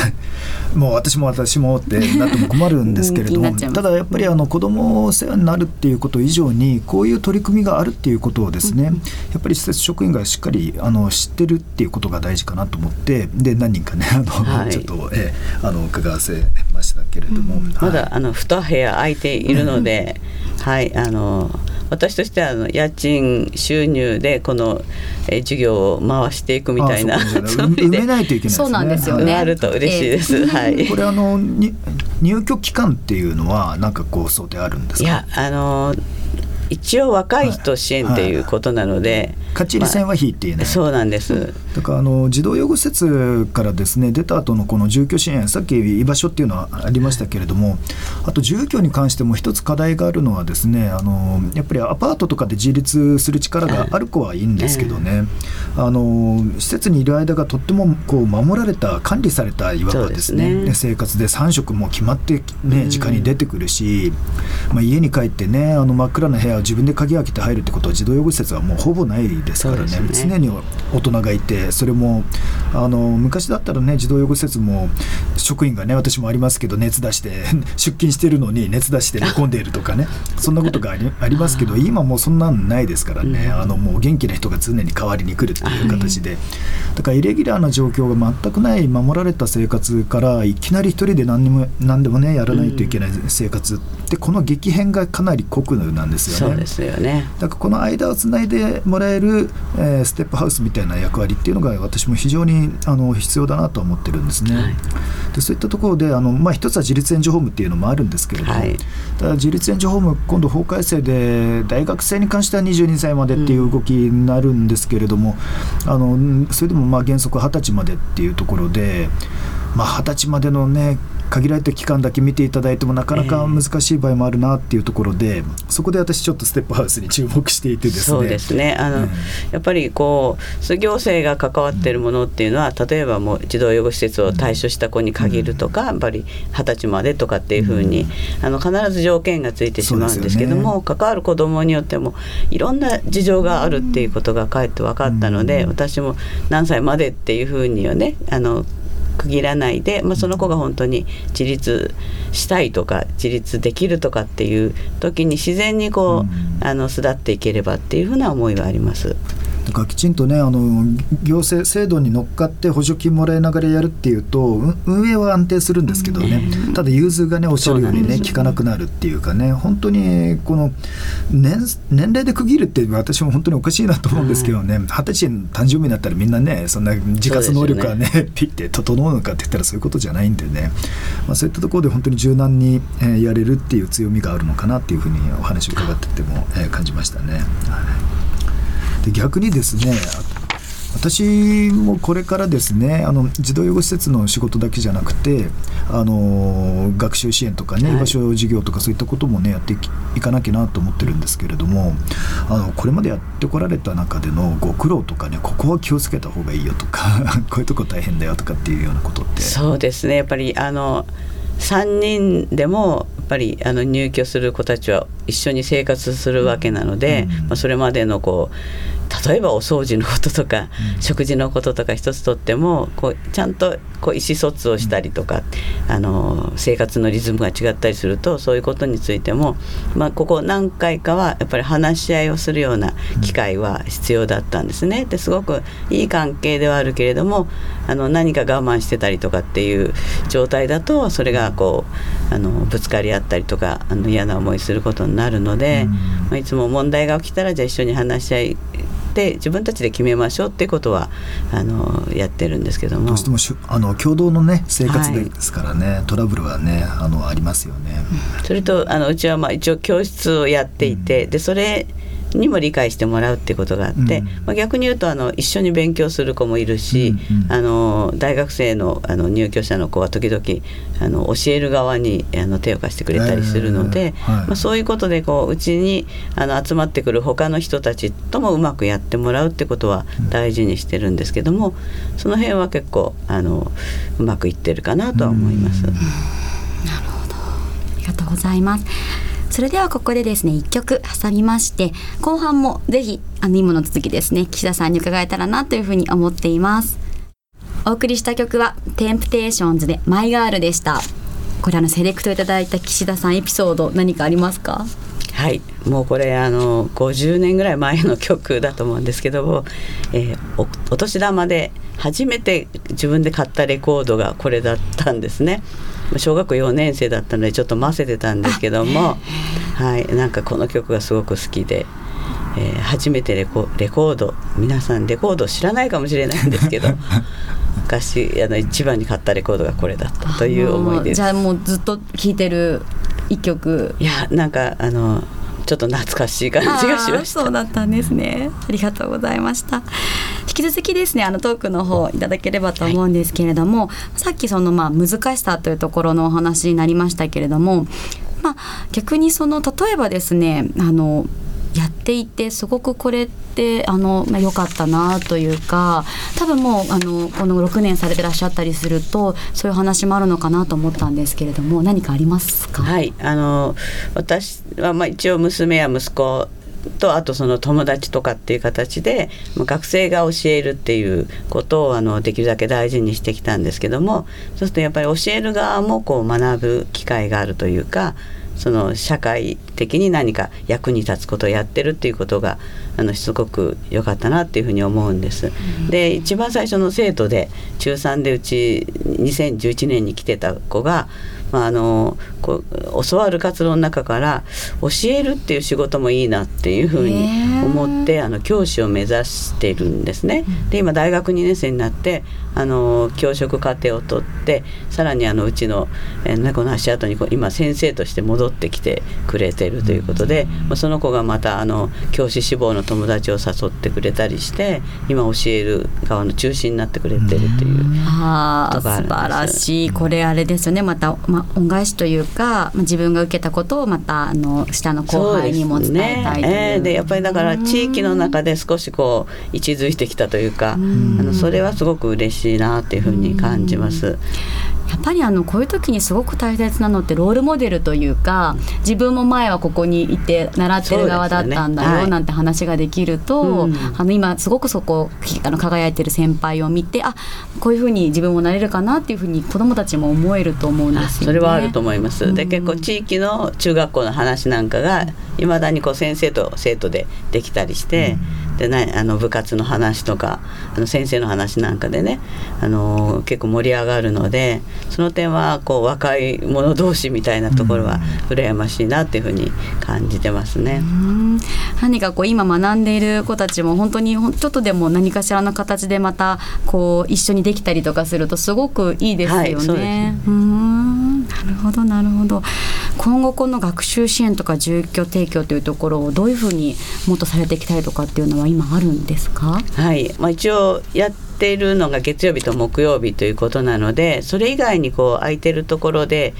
[0.74, 8.90] もう私も私もってなっても困るんですけれども、 ただやっぱりあの子供お世話になるっていうこと以上にこういう取り組みがあるっていうことをですね、や
[9.38, 14.70] っぱり施設職員がしっかりあの知ってるっていうことが大事かなと思って、で何人かねあの、はい。
[14.70, 20.20] ちょっと、ええあの伺わせましたけれども、はいまだあの2部屋空いているので、
[20.60, 21.50] はい、あの
[21.90, 24.82] 私としてはあの家賃収入でこの、
[25.28, 28.50] えー授業を回していくみたいな 埋めないといけないですね。
[28.50, 30.46] そうなんですよねはいあると嬉しいです。
[30.46, 30.86] はい。
[30.88, 31.74] これあのに
[32.20, 35.08] 入居期間っていうのはなんかこう想定あるんですか？
[35.08, 35.94] いやあの
[36.70, 40.66] 一応若い人支援っていうことなので、勝ち入り線は引いていない。
[40.66, 41.54] そうなんです。
[41.78, 47.78] だからあの児童養護施設からですね出た後のこの住居支援さっき居場所っていうのはありましたけれども
[48.26, 55.24] あと住居に関しても一つ課題があるのはですねあのやっぱりアパートとかで自立する力がある子はいいんですけどね、
[55.76, 60.64] あの施設にいる間がとってもこう守られた管理されたいわばですね。
[60.64, 60.74] ね。
[60.74, 64.12] 生活で3食も決まって、ね、時間に出てくるし、
[64.72, 70.00] まあ、家に帰ってねあの真っ暗な部屋を自分で鍵開けて入るってことは児童養護施設はもうほぼないですからね。
[70.00, 70.08] ね。
[70.12, 70.50] 常に
[70.92, 72.24] 大人がいてそれも
[72.74, 74.88] あの昔だったらね児童養護施設も
[75.36, 77.44] 職員がね私もありますけど熱出して
[77.76, 86.36] 出勤してるのに熱出して寝込んでいるとかね そんなことがありありますけど今もうそんなんないですからね、あのもう元気な人が常に代わりに来るっていう形で、
[86.94, 93.78] だからイレギュラーな状況が全くない守られた生活からいきなり一人で何にも何でもねやらないといけない生活っ
[94.08, 96.54] てこの激変がかなり酷なんですよね。
[96.54, 97.28] そうですよね。
[97.38, 104.76] だからこの間をつないでもらえる、えーステップハウスみたいな役割っていうのが私も非常にあの必要だなと思ってるんですね。
[105.34, 108.76] でそういったところであの、まあ、一つは自立援助ホームっていうのもあるんですけれども、はい
[109.18, 115.36] ただ自立援助ホーム今度法改正で大学生に関しては22歳までっていう動きになるんですけれども、
[115.86, 119.08] あのうんそれでもまあ原則20歳までっていうところで、
[119.74, 128.02] まあ、20歳までのね限られた期間だけ見ていただいてもなかなか難しい場合もあるなっていうところで、そこで私ちょっとステップハウスに注目していてですね。
[128.02, 128.74] そうですね。
[128.78, 129.10] あの、うん。
[129.50, 138.06] やっぱりこう行政が関わっているものっていうのは例えばもう児童養護施設を退所した子に限るとか、やっぱり二十歳までとかっていうふうに、
[138.42, 142.14] あの必ず条件がついてしまうんですけども、関わる子どもによっても
[142.50, 146.16] いろんな事情があるっていうことがかえって分かったので、私も
[146.48, 148.64] 何歳までっていうふうにはねあの
[149.18, 151.94] 区切らないで、まあ、その子が本当に自立
[152.32, 159.16] したいとか自立できるとかっていう時に自然にこう、あの巣立っていければっていうふうな思いはあります。
[159.68, 160.86] だからきちんとねあの
[161.22, 166.42] 行政制度に乗っかって補助金もらいながらやるっていうとう運営は安定するんですけどね、
[166.74, 170.72] ただ融通がねおっしゃるようにね効かなくなるっていうかね本当にこの
[171.30, 174.78] 年年齢で区切るって私も本当におかしいなと思うんですけどね。
[174.78, 178.08] 二十、歳誕生日になったらみんなねそんな自活能力がね。
[178.34, 180.70] ピッて整うのかって言ったらそういうことじゃないんでね、
[181.26, 187.34] まあ、そういったところで本当に柔軟に、えーやれるっていう強みがあるのかなっていうふうにお話を伺ってても、えー感じましたね。
[187.34, 188.27] はい
[189.08, 189.92] で逆にですね
[190.94, 195.46] 私もこれからですねあの児童養護施設の仕事だけじゃなくて
[195.90, 197.96] あの学習支援とかね、はい。
[197.96, 199.74] 居場所事業とかそういったこともねやって
[200.16, 201.94] いかなきゃなと思ってるんですけれども
[202.48, 209.42] あのこれまでやってこられた中でのご苦労とかねここは気をつけた方がいいよとか こういうとこ大変だよとかっていうようなことって。
[209.42, 210.16] そうですね。
[210.16, 211.06] やっぱりあの
[211.60, 217.46] 3人でもやっぱりあの入居する子たちは一緒に生活するわけなので、うん。
[217.46, 218.54] まあ、それまでのこう
[219.26, 220.68] 例えばお掃除のこととか、
[221.00, 225.42] 食事のこととか一つとってもこうちゃんとこう意思疎通をしたりとか、
[225.88, 229.56] あの生活のリズムが違ったりするとそういうことについても、
[229.96, 235.06] まあ、ここ何回かはやっぱり話し合いをするような機会は必要だったんですね。
[235.06, 237.48] ですごくいい関係ではあるけれども
[237.86, 239.94] あの何か我慢してたりとかっていう
[240.28, 241.84] 状態だとそれがこ
[242.30, 245.92] うあのぶつかり合ったりとかあの嫌な思いすることになるので、うん。
[245.92, 245.98] ま
[246.32, 248.56] あ、いつも問題が起きたらじゃあ一緒に話し合いっ
[249.14, 251.10] て自分たちで決めましょうっていうことは
[251.52, 253.08] あのやってるんですけども。
[253.08, 258.04] どうしてもしゅあの共同のね生活ですからね、トラブルはねあのありますよね。
[258.44, 261.86] それとあのうちはまあ一応教室をやっていて、でそれ
[262.34, 264.24] にも理解してもらうっていうことがあって、うん。
[264.46, 270.42] まあ、逆に言うとあの一緒に勉強する子もいるし、うんうんあの大学生のあの入居者の子は時々
[271.00, 281.74] あの教える側にあの手を貸してくれたりするので、えーはいまあ、そういうことでこううちにあの集まってくる他の人たちともうまくやってもらうってことは大事にしてるんですけども、
[282.16, 283.70] その辺は結構あの
[284.18, 285.84] うまくいってるかなとは思います。
[285.86, 285.90] あ
[287.98, 289.27] りがとうございます。
[289.50, 296.98] それではここでですね一曲挟みまして後半もぜひあの今の続きですね岸田さんに伺えたらなというふうに思っています。
[297.86, 301.00] お送りした曲はテンプテーションズでマイガールでした。
[301.62, 304.84] これあのセレクトいただいた岸田さんエピソード何かありますか？
[305.32, 309.64] はい、もうこれあの50年ぐらい前の曲だと思うんですけども、
[310.12, 315.62] えーおお年玉で初めて自分で買ったレコードがこれだったんですね。
[316.16, 319.18] 小学校4年生だったのでちょっとませてたんですけども、
[319.74, 321.86] はい、なんかこの曲がすごく好きで。
[322.56, 326.88] えー初めてレコレコード皆さんレコード知らないかもしれないんですけど。
[327.84, 331.16] 昔あの一番に買ったレコードがこれだったという思いです。
[331.16, 332.82] じゃあもうずっと聴いてる
[333.28, 333.94] 一曲。
[333.98, 335.24] いやなんかあの
[335.68, 337.40] ちょっと懐かしい感じがしました。
[337.42, 338.50] そうだったんですね。
[338.66, 339.82] ありがとうございました。
[340.48, 347.86] 引き続きですねあのトークの方いただければと思うんですけれども、さっきそのまあ難しさというところのお話になりましたけれども
[348.42, 348.56] まあ
[348.92, 351.26] 逆にその例えばですねあの
[351.74, 356.04] やっていてすごくこれってあのまあ良かったなというか
[356.38, 363.74] 多分もうあのこの6年されてらっしゃったりするとそういう話もあるのかなと思ったんですけれども何かありますか、はい、あの
[364.14, 366.48] 私はまあ一応娘や息子
[366.98, 378.14] とあとその友達とかっていう形で学生が教えるっていうことをあのできるだけ大事にしてきたんですけどもそうするとやっぱり教える側もこう学ぶ機会があるというか
[378.58, 382.58] その社会的に何か役に立つことをやってるっていうことが
[382.96, 385.52] あのすごく良かったなっていうふうに思うんです。
[385.88, 391.08] で一番最初の生徒で中3でうち2011年に来てた子が、
[391.52, 394.42] まあ、あのこう教わる活動の中から
[394.80, 397.28] 教えるっていう仕事もいいなっていうふうに
[397.64, 400.44] 思ってあの教師を目指してるんですね。
[400.70, 402.24] で今大学2年生になって
[402.58, 405.88] あの教職課程を取ってさらにあのうちの、
[406.24, 417.84] えー、猫の足跡に今先生として戻ってきてくれてるということで、まあ、その子がまたあの教師志望の友達を誘ってくれたりして今教える側の中心になってくれてるっていう。
[418.06, 419.90] ああ素晴らしい。
[419.90, 420.82] これあれですよね。
[420.82, 426.52] また、まあ、恩返しというかまあ自分が受けたことをまたあの下の後輩にも伝えたいという。
[426.52, 426.74] ね。
[426.74, 434.16] えーでやっぱりだから地域の中で少しこう位置づいてきたというかあのそれはすごく嬉しいなっていうふうに感じます。
[434.88, 447.14] やっぱりあのこういう時にすごく大切なのってロールモデルというか自分も前はここにいて習ってる側だったんだよなんて話ができると、うんあの今すごくそこきあの輝いてる先輩を見てあ
[447.60, 451.26] こういうふうに自分もなれるかなっていうふうに子どもたちも思えると思うんですよね。
[451.26, 452.32] それはあると思います。
[452.34, 455.06] でうん結構地域の中学校の話なんかが
[455.38, 458.16] いまだにこう先生と生徒でできたりして、
[458.58, 460.40] でなあの部活の話とか
[460.76, 462.20] あの先生の話なんかでね
[462.60, 464.60] あの結構盛り上がるので
[464.90, 470.80] その点はこう若い者同士みたいなところは羨ましいなっていうふうに感じてますね。
[470.82, 471.40] うん。
[471.80, 479.42] 何かこう今学んでいる子たちも本当にちょっとでも何かしらの形でまたこう一緒にできたりとかするとすごくいいですよね。
[479.42, 481.28] はいそうですうん。
[481.28, 482.42] なるほどなるほど。
[482.96, 486.74] 今後この学習支援とか住居提供というところをどういうふうに
[487.06, 489.60] もっとされていきたいとかっていうのは今あるんですか？
[489.76, 496.34] はい、まあ、一応やってているのが月曜日と木曜日ということなのでそれ以外にこう空いてるところで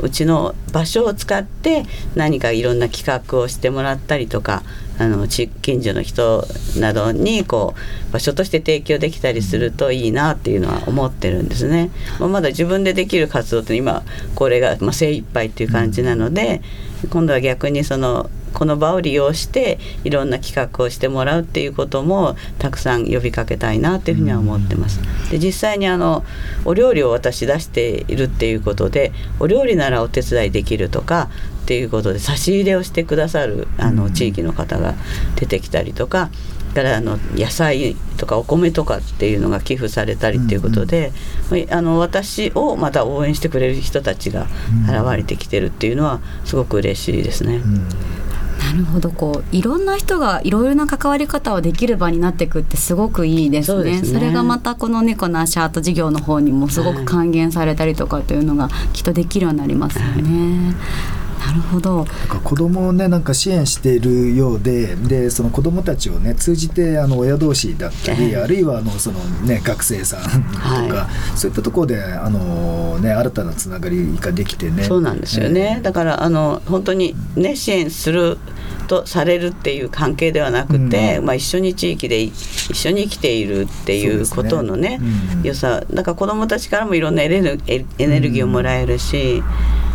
[0.00, 1.84] うちの場所を使って
[2.14, 4.62] 何かいろんな企画をしてもらったりとか
[4.98, 5.50] あの近
[5.82, 6.44] 所の人
[6.78, 7.74] などにこ
[8.10, 11.90] う場所として提供できたりするといいなっていうのは思ってるんですね。
[12.20, 14.02] まあ、まだ自分でできる活動って今
[14.34, 16.62] これがまあ精一杯っていう感じなので
[17.10, 25.00] 今度は逆にそのこの場を利用していろんな企画をしてもらうっていうこともたくさん呼びかけたいなっていうふうには思ってます。
[25.30, 26.24] で実際にあの
[26.64, 31.30] お料理を私出しているっていうことでお料理ならお手伝いできるとか
[31.62, 34.94] っていうことで差し入れをしてくださるあの地域の方が
[35.36, 36.30] 出てきたりとか。
[36.72, 41.12] からあの野菜とかお米とかっていうのが寄付されたりっていうことで、
[41.70, 44.46] あの私をまた応援してくれる人たちが
[44.86, 47.58] 現れてきてるっていうのはすごく嬉しいですね。
[47.58, 47.64] な
[48.62, 60.74] なるほどこういろんな人がいろいろな関わり方をできる場になっていくってすごくいいですねねれがまたこの猫の足跡事業の方にもすごく還元されたりとかというのがきっとできるようになりますよね。
[61.46, 61.96] なるほど。
[61.96, 74.84] なんか子供をねなんか支援しているようででその子供たちをね通じてあの親同士だったり、あるいはあのそのね学生さんとか、はそういったところであのね新たなつながりができてね。
[74.84, 78.38] そうなんですよね、だからあの本当にね支援する
[78.86, 85.42] とされるっていう関係ではなくて、うんまあ、一緒に地域でい一緒に生きているっていうことのねねうん。
[85.42, 85.82] 良さ。
[85.90, 89.42] だから子どもたちからもいろんなエネルエエネルギーをもらえるし、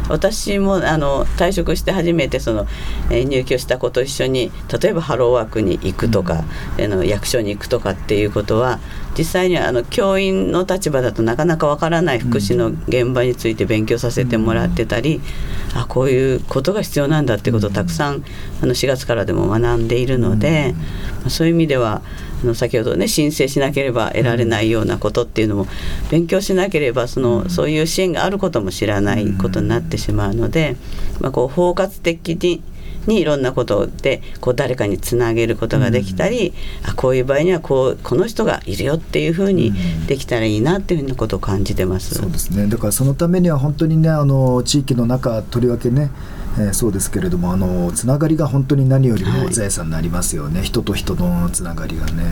[0.10, 2.68] 私もあの退職して初めてその、
[3.10, 6.44] えー入居した子と一緒に例えばハローワークに行くとか、
[6.80, 8.80] あの役所に行くとかっていうことは
[9.18, 15.22] 実際にはあの教員の立場だとなかなかわからない福祉の現場について勉強させてもらってたり、
[15.76, 18.24] あこういうことが必要なんだってことをたくさん
[18.62, 20.74] あの4月からでも学んでいるので、
[21.22, 22.02] まあそういう意味では
[22.44, 25.68] あの先ほどね申請しなければ得られないようなことっていうのも
[26.10, 30.76] 勉強しなければそのそういう支援があることも知らないことになってしまうので、
[31.20, 32.62] まあ、こう包括的に
[33.08, 39.72] にいろんなことでこう誰かにつなげることができたり、あこういう場合にはこうこの人がいるよっていうふうに
[40.08, 42.16] できたらいいなっていうふうなことを感じてます。
[42.16, 42.68] そうですね。
[42.68, 46.12] だからそのためには本当にねあの地域の中とりわけね
[46.60, 52.24] えーそうですけれどもあのつながりが本当に何よりも財産になりますよね、人と人のつながりがね。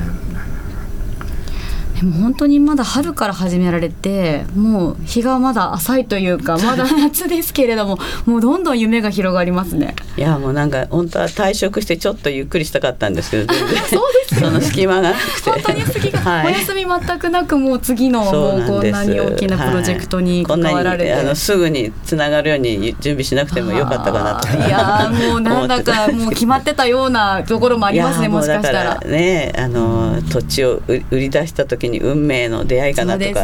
[1.95, 9.95] でも本当にまだ春から始められてもう日がまだ浅いというか まだ夏ですけれどももうどんどん夢が広がりますね。
[10.17, 13.77] いやもうなんか本当は退職してちょっとゆっくりしたかったんですけど全然。
[13.87, 15.49] そうですよその隙間がなくて。
[15.49, 16.47] 本当に次が、 はい。
[16.47, 21.21] お休み全くなくもう次のもうこんなに大きなプロジェクトに関わられて、はい。
[21.21, 24.47] あのすぐにつながるように準備しなくてもよかったかなと。
[24.49, 28.99] いやーもうなんだかもう決まってたようなところもありますねもしかしたら。
[29.05, 33.43] ねあの土地を売売り出した時に運命の出会いかなとか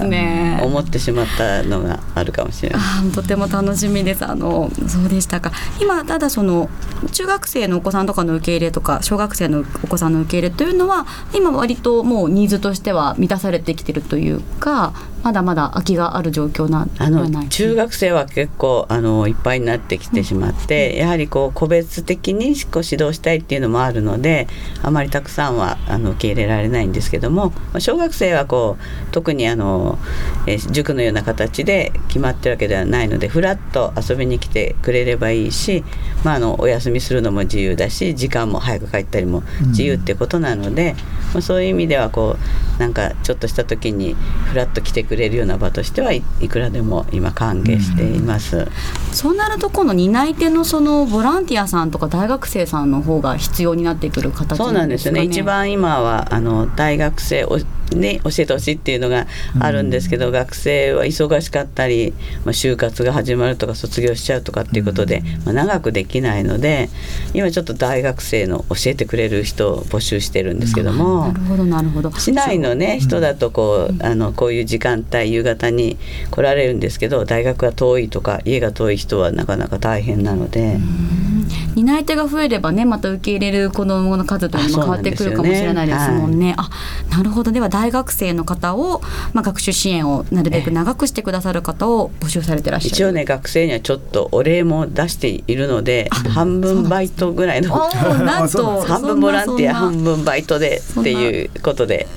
[0.64, 2.80] 思ってしまったのがあるかもしれない。
[2.80, 4.26] あーとても楽しみです。
[4.26, 5.52] あのそうでしたか。
[5.80, 6.70] 今ただその
[7.12, 24.48] 中学生のお子さんとかの受け入れとか小学生のお子さんの受け入れというのは今割ともうニーズとしては満たされてきてるというかまだまだ空きがある状況なあの中学生は結構あのいっぱいになってきてしまって、やはりこう個別的に指導したいっていうのもあるので
[24.82, 30.00] あまりたくさんはあの受け入れられないんですけどもまあ小学生はこう特にあの、
[30.48, 35.84] えー塾のような形で決まってるわけではないのでふらっと遊びに来てくれればいいし、
[36.24, 40.96] まあ、あのお休みするのも自由だし時間も早く帰ったりも自由ってことなので、
[41.34, 42.38] まあ、そういう意味ではこ
[42.78, 48.65] うなんかちょっとした時にふらっと来てくれくれるような場としてはいいくらでも今歓迎しています。
[49.12, 55.24] そうなると今度担い手のそのボランティアさんとか大学生さんの方が必要になってくる形そうなんですよね。
[55.24, 57.60] 一番今はあの大学生を
[57.95, 59.28] ね、教えてほしいっていうのが
[59.60, 62.13] あるんですけど、学生は忙しかったり、
[62.45, 66.89] まあ、就活が始まるとか卒業しちゃうとかっていうことで、まあ、長くできないので
[67.34, 71.28] 今ちょっと大学生の教えてくれる人を募集してるんですけども。
[71.28, 72.12] なるほどなるほど。
[72.12, 75.97] 市内のね人だとこうあのこういう時間帯夕方に
[76.30, 80.78] 来られるんですけど大学が遠いとか家が遠い人はなかなか大変なので、
[81.76, 86.56] 担い手が増えればねまた受け入れる子どもの数というのも変わってくるかもしれないですもんね。
[86.58, 86.70] あ
[87.10, 87.52] なるほど。
[87.52, 89.02] では大学生の方を、
[89.34, 92.96] まあ、学習支援をなるべく長くしてくださる方を募集されてらっしゃる。
[92.96, 97.72] 一応ね学生にはちょっとお礼も出しているので半分バイトぐらいの。
[97.82, 102.08] 半分ボランティア半分バイトでっていうことで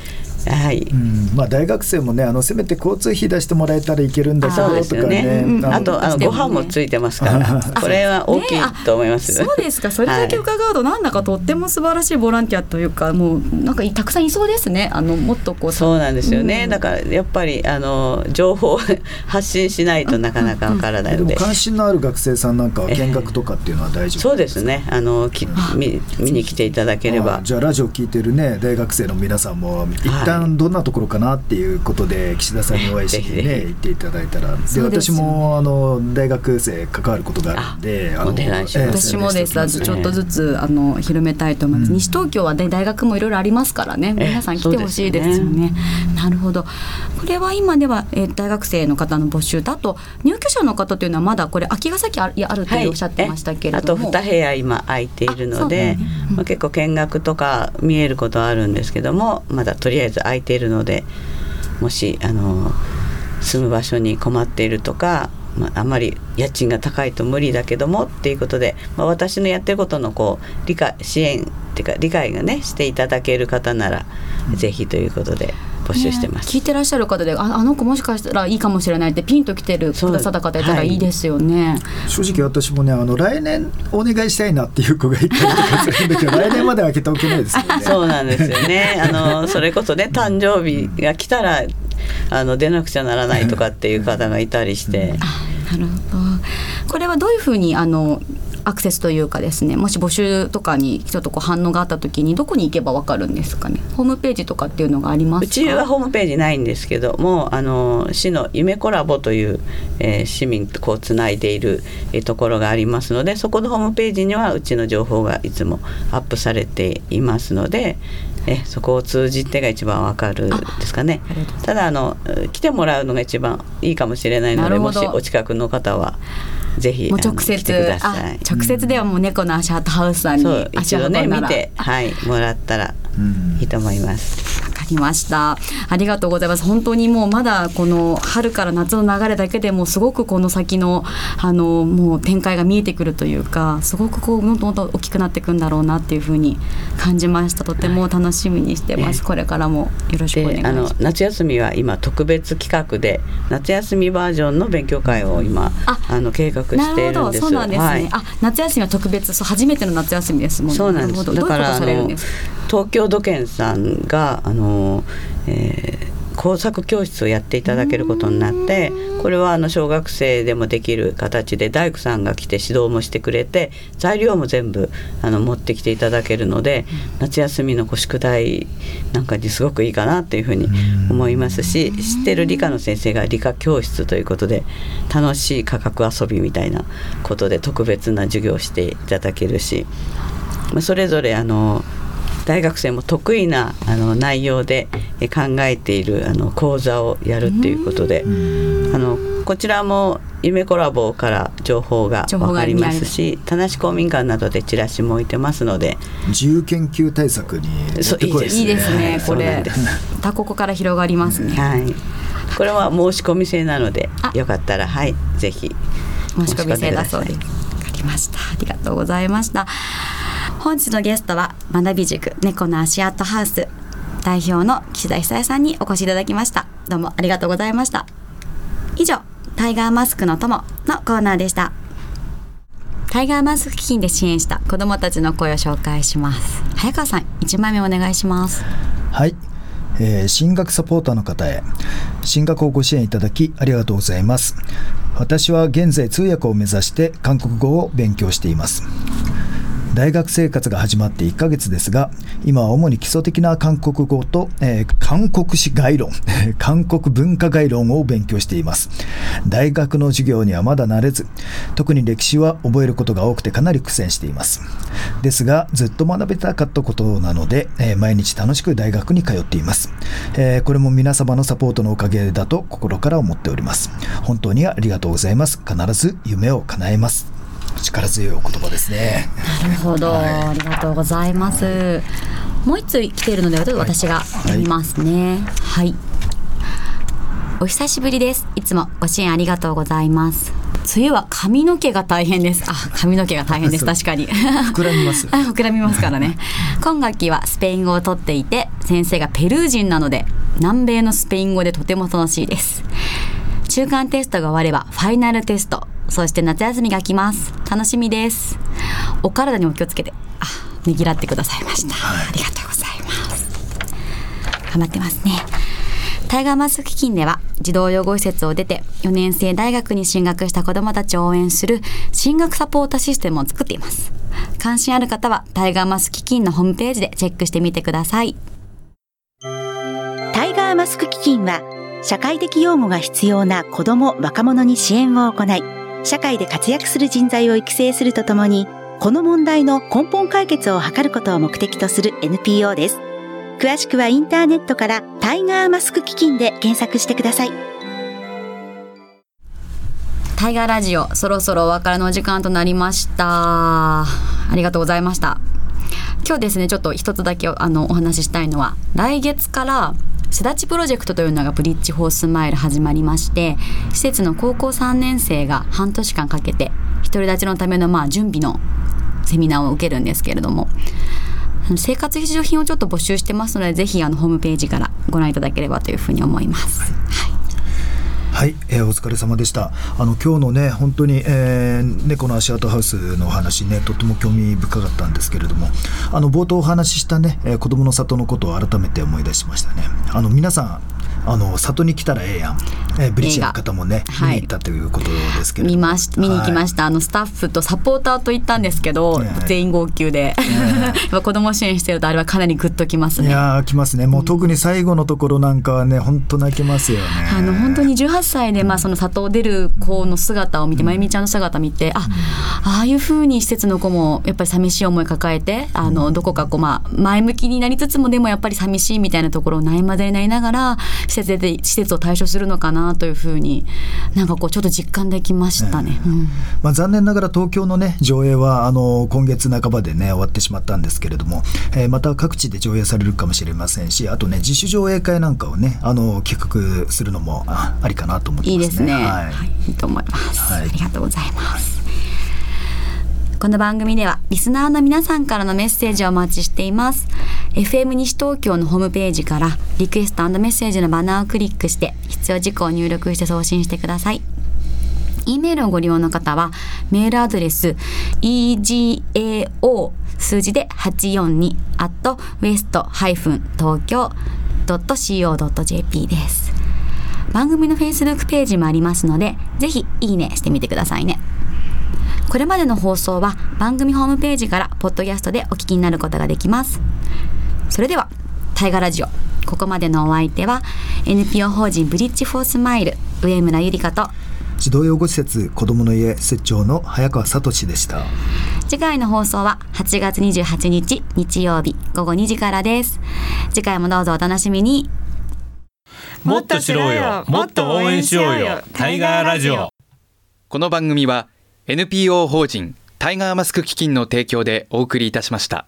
[0.51, 0.79] はい。
[0.79, 1.31] うん。
[1.35, 5.45] まあ、大学生もねあのせめて交通費出してもらえたらいけるんだけどそうですよね。
[5.47, 5.65] うん。
[5.65, 9.33] あとあのご飯もついてますから、 これは大きいと思います。
[9.33, 9.91] そうですか。
[9.91, 14.91] それだけ伺うとなんだかとっても素晴らしいボランティアというかもうなんかたくさんいそうですね。
[14.93, 16.71] あのもっとこうそうなんですよね、うん。
[16.71, 18.81] だからやっぱりあの情報を
[19.27, 21.35] 発信しないとなかなかわからないので。
[21.35, 24.85] 関心のある学生さんなんかは見学とかっていうのは大丈夫そうですね。
[24.89, 27.41] あのき見見に来ていただければ。
[27.43, 33.49] じゃあラジオ聞いてるね大学生の皆さんも一旦どんなところかなっていうことで岸田さんにお会いしにぜひぜひ。
[33.49, 34.57] ね行っていただいたら。
[34.57, 39.59] で私もあの大学生関わることがあるんで私もです。
[39.59, 41.89] あとちょっとねずつあの広めたいと思います。
[41.91, 41.97] うん。
[41.97, 44.15] 西東京はね大学もいろいろありますからね。
[44.19, 45.73] ええ皆さん来てほしいですよね。
[46.17, 46.65] なるほど。
[46.65, 54.09] これは今では、えー大学生の方の募集とあと入居者の方というのはまだこれ空きが先あるあるとおっしゃってましたけれども。
[54.09, 55.97] あと2部屋今空いているので
[56.35, 61.05] まあ、結構見学とか見えることはあるんですけどもまだとりあえず空いているので
[61.81, 62.73] もしあの
[63.41, 74.07] 住む場所に困っているとかまあ、あまり家賃が高いと無理だけどもっていうことで、まあ、私のやってることのこう理解支援っていうか理解がねしていただける方なら、
[74.57, 76.47] ぜひということで募集してます。
[76.47, 81.79] ね聞いてらっしゃる方でああの子もしかしたらいいかもしれないってピンときてるくださった方いたらはいいいですよね。
[82.09, 87.69] 正直私もねあの来年お願いしたいなっていう子がいたりとかするんだけど 来年までは開けておけないですよね。
[87.83, 89.03] そうなんですよね。
[89.03, 91.63] あのそれこそね誕生日が来たら
[92.31, 95.15] あの出なくちゃならないとかっていう方がいたりして、
[95.73, 96.25] なるほど。
[96.89, 98.21] これはどういうふうにあの
[98.65, 103.81] アクセスというかですねもし募集とかにちょっとこう反応があった時にどこに行けばわかるんですかね？
[103.97, 105.47] ホームページとかっていうのがありますか？
[105.47, 109.61] うちはホームページないんですけどもあの市の夢コラボという、
[109.99, 117.97] えー市民とこうつないでいる、えーところがありますのでそこのホームページにはうちの情報がいつもアップされていますので。
[118.47, 121.21] えそこを通じてが一番わかるですかね。
[121.63, 122.17] ただあの
[122.53, 126.19] 来てもらうのが一番いいかもしれないのでもしお近くの方は
[126.79, 128.41] ぜひもう直あの来てく接あださい。
[128.49, 133.59] 直接ではもう猫の足跡ハウスさんにそう足を一度ね見てはいもらったらうん。
[133.61, 134.74] いいと思います。
[134.89, 135.59] りました。
[135.89, 136.65] ありがとうございます。
[136.65, 141.05] 本当にもうまだこの春から夏の流れだけでもすごくこの先の
[141.39, 146.59] あのもう展開が見えてくるというかすごくこうもっともっと大きくなっていくんだろうなっていうふうに
[146.99, 147.65] 感じました。
[147.65, 153.21] とても楽しみにしてます、これからもよろしくお願いしであのます夏休みは今特別企画で
[153.51, 157.41] 夏休みバージョンの勉強会を今ああの計画していなるほどるんです。
[157.43, 158.09] そうなんですね、はい。
[158.13, 160.77] あ夏休みは特別そう初めての夏休みですもんね。
[160.77, 161.25] そうなんです。
[161.25, 161.33] るほど。
[161.33, 162.31] どういうことされるんのですか？
[162.69, 164.74] 東京土建さんがあの、
[165.47, 174.91] えー工作教室をやっていただけることになってこれはあの小学生でもできる形で大工さんが来て指導もしてくれて材料も全部
[175.23, 176.85] あの持ってきていただけるので、
[177.21, 178.67] 夏休みの宿題
[179.13, 180.69] なんかにすごくいいかなっていうふうに
[181.11, 184.65] 思いますし知ってる理科の先生が理科教室ということで
[185.15, 186.85] 楽しい科学遊びみたいな
[187.23, 189.87] ことで特別な授業をしていただけるし。
[190.73, 191.85] まそれぞれあの
[192.47, 194.89] 大学生も得意なあの内容で
[195.21, 198.29] え考えているあの講座をやるっていうことであ
[198.99, 205.97] のこちらも夢コラボから情報が分かりますし田無公民館などでチラシも置いてますので
[206.29, 207.69] 自由研究対策に
[208.03, 209.61] そうもってこいいですねこれ。
[209.61, 210.21] んです。
[210.21, 211.55] 多ここから広がりますね。
[211.55, 211.95] はい。
[212.57, 214.33] これは申し込み制なのであ。
[214.37, 215.75] よかったらはいぜひ
[216.37, 217.33] 申し込み制だそうで。
[217.35, 217.39] す。
[217.39, 217.45] わ
[217.85, 218.39] かりました。
[218.39, 219.67] ありがとうございました。
[220.65, 223.69] 本日のゲストは学び塾猫の足跡ハウス
[224.25, 226.67] 代表の岸田久恵さんにお越しいただきました。
[226.89, 228.07] どうもありがとうございました。
[228.97, 229.19] 以上、
[229.57, 231.71] タイガーマスクの友のコーナーでした。
[233.11, 236.63] タイガーマスク基金で支援した子どもたちの声を紹介します。
[236.77, 238.65] 早川さん、1枚目お願いします。
[239.13, 239.37] はい、
[240.01, 241.63] えー進学サポーターの方へ
[242.25, 244.57] 進学をご支援いただきありがとうございます
[245.15, 248.83] 私は現在通訳を目指して韓国語を勉強しています
[249.95, 252.11] 大学生活が始まって1ヶ月ですが
[252.45, 256.11] 今は主に基礎的な韓国語と、えー韓国史概論
[256.59, 258.89] 韓国文化概論を勉強しています。
[259.47, 261.27] 大学の授業にはまだ慣れず
[261.75, 264.63] 特に歴史は覚えることが多くてかなり苦戦しています。
[265.23, 269.93] ですがずっと学びたかったことなので、えー毎日楽しく大学に通っています、
[270.37, 273.91] えーこれも皆様のサポートのおかげだと心から思っております。
[274.23, 275.61] 本当にありがとうございます。
[275.65, 277.44] 必ず夢を叶えます。
[277.85, 279.29] 力強いお言葉ですね
[279.63, 282.03] なるほど、ありがとうございます。
[282.65, 285.45] もう一つ来ているので私が読みますね。
[285.63, 285.95] はい。
[287.61, 288.47] お久しぶりです。
[288.57, 290.53] いつもご支援ありがとうございます。
[290.97, 292.65] 梅雨は髪の毛が大変です。
[292.67, 293.85] あ、髪の毛が大変です。
[293.85, 294.27] 確かに。
[294.27, 296.37] 膨らみますあ 膨らみますからね
[296.83, 300.27] 今学期はスペイン語を取っていて先生がペルー人なので
[300.57, 302.83] 南米のスペイン語でとても楽しいです
[303.69, 307.53] 中間テストが終わればファイナルテストそして夏休みが来ます。
[307.71, 308.59] 楽しみです。
[309.23, 310.13] お体にお気をつけて。
[310.41, 310.47] あ
[310.87, 313.47] ねぎらってくださいました、ありがとうございます。
[314.71, 315.33] 頑張ってますね。
[316.29, 321.81] タイガーマスク基金では児童養護施設を出て4年生大学に進学した子どもたちを応援する
[322.13, 324.13] 進学サポータシステムを作っています。
[324.59, 328.37] 関心ある方はタイガーマスク基金のホームページでチェックしてみてください。
[329.41, 331.63] タイガーマスク基金は
[332.03, 335.63] 社会的養護が必要な子ども若者に支援を行い
[336.05, 338.67] 社会で活躍する人材を育成するとともに
[339.01, 342.99] この問題の根本解決を図ることを目的とする NPO です。
[343.59, 347.51] 詳しくはインターネットからタイガーマスク基金で検索してください。
[350.37, 354.03] タイガーラジオそろそろお別れの時間となりました。
[354.03, 354.07] あ
[354.55, 355.39] りがとうございました。
[356.27, 359.95] 今日ですねちょっと一つだけあのお話ししたいのは来月から
[360.35, 363.57] すだちプロジェクトというのがブリッジホースマイル始まりまして
[363.93, 366.73] 施設の高校3年生が半年間かけて
[367.05, 368.59] 独り立ちのためのまあ準備の
[369.25, 370.67] セミナーを受けるんですけれども
[371.77, 376.81] 生活必需品をちょっと募集してますのでぜひあのホームページからご覧いただければというふうに思います。
[376.83, 377.44] はい
[378.35, 379.71] はい、えーお疲れ様でした。
[379.97, 385.69] あの今日のね本当に、えー猫の足跡ハウスのお話ねとっても興味深かったんですけれども、
[386.13, 389.85] あの冒頭お話ししたね、えー子供の里のことを改めて思い出しましたね。
[390.13, 390.94] あの皆さん
[391.27, 392.59] あの里に来たらええやん。
[393.01, 399.47] えーブリッジの方もね見に行ったということですけれども、見まし見に行きましした、あのスタッフとサポーターと行ったんですけど、ええ。
[399.47, 403.31] 全員号泣で、 やっぱ子供支援してるとあれはかなりグッときますいね。
[403.31, 404.07] やー来ますね。
[404.07, 407.05] もう特に最後のところなんかはね本当泣けますよね。
[407.37, 412.07] あの本当に18歳でまあその里を出る子の姿を見て、まゆみちゃんの姿見てあ
[412.65, 420.79] ああいう風に施設の子もやっぱり寂しい思い抱えてあのどこかこうまあ前向きになりつつもでもやっぱり寂しいみたいなところをないまぜになりながら
[421.15, 423.65] 施設で施設を対処するのかなという風に
[424.17, 426.01] なんかこうちょっと実感できましたね。
[426.05, 426.29] うん
[426.63, 431.43] まあ、残念ながら東京の、ね、上映はあの今月半ばで、ね、終わってしまったんですけれども、
[431.77, 438.65] えーまた各地で上映されるかもしれませんしあとね自主上映会なんかをねあの企画するのもあありかなと思ってますね。
[438.65, 438.93] いいですね。
[438.95, 441.85] はいはい、いいと思います、はいありがとうございます。
[443.45, 447.07] この番組ではリスナーの皆さんからのメッセージをお待ちしています。
[447.55, 454.21] FM 西東京のホームページからリクエストメッセージのバナーをクリックして必要事項を入力して送信してください。
[455.27, 456.51] E メールをご利用の方は
[456.91, 457.77] メールアドレス
[458.21, 462.89] egao 数字で842 at west-
[463.57, 464.11] 東京
[464.67, 466.53] .co.jp です。
[467.33, 471.21] 番組の Facebook ページもありますので、ぜひいいねしてみてくださいね。
[472.29, 476.81] これまでの放送は番組ホームページからポッドキャストでお聞きになることができます。
[477.69, 478.09] それでは、
[478.55, 479.07] 大河ラジオ。
[479.47, 480.63] ここまでのお相手は
[481.07, 484.09] NPO 法人ブリッジフォースマイル上村ゆりかと
[484.59, 488.05] 児童養護施設子どもの家設長の早川聡でした。
[488.69, 493.01] 次回の放送は8月28日日曜日午後2時からです。
[493.51, 494.89] 次回もどうぞお楽しみに。
[496.23, 499.69] もっと知ろうよもっと応援しようよタイガーラジオ
[500.49, 501.29] この番組は
[501.67, 505.67] NPO 法人タイガーマスク基金の提供でお送りいたしました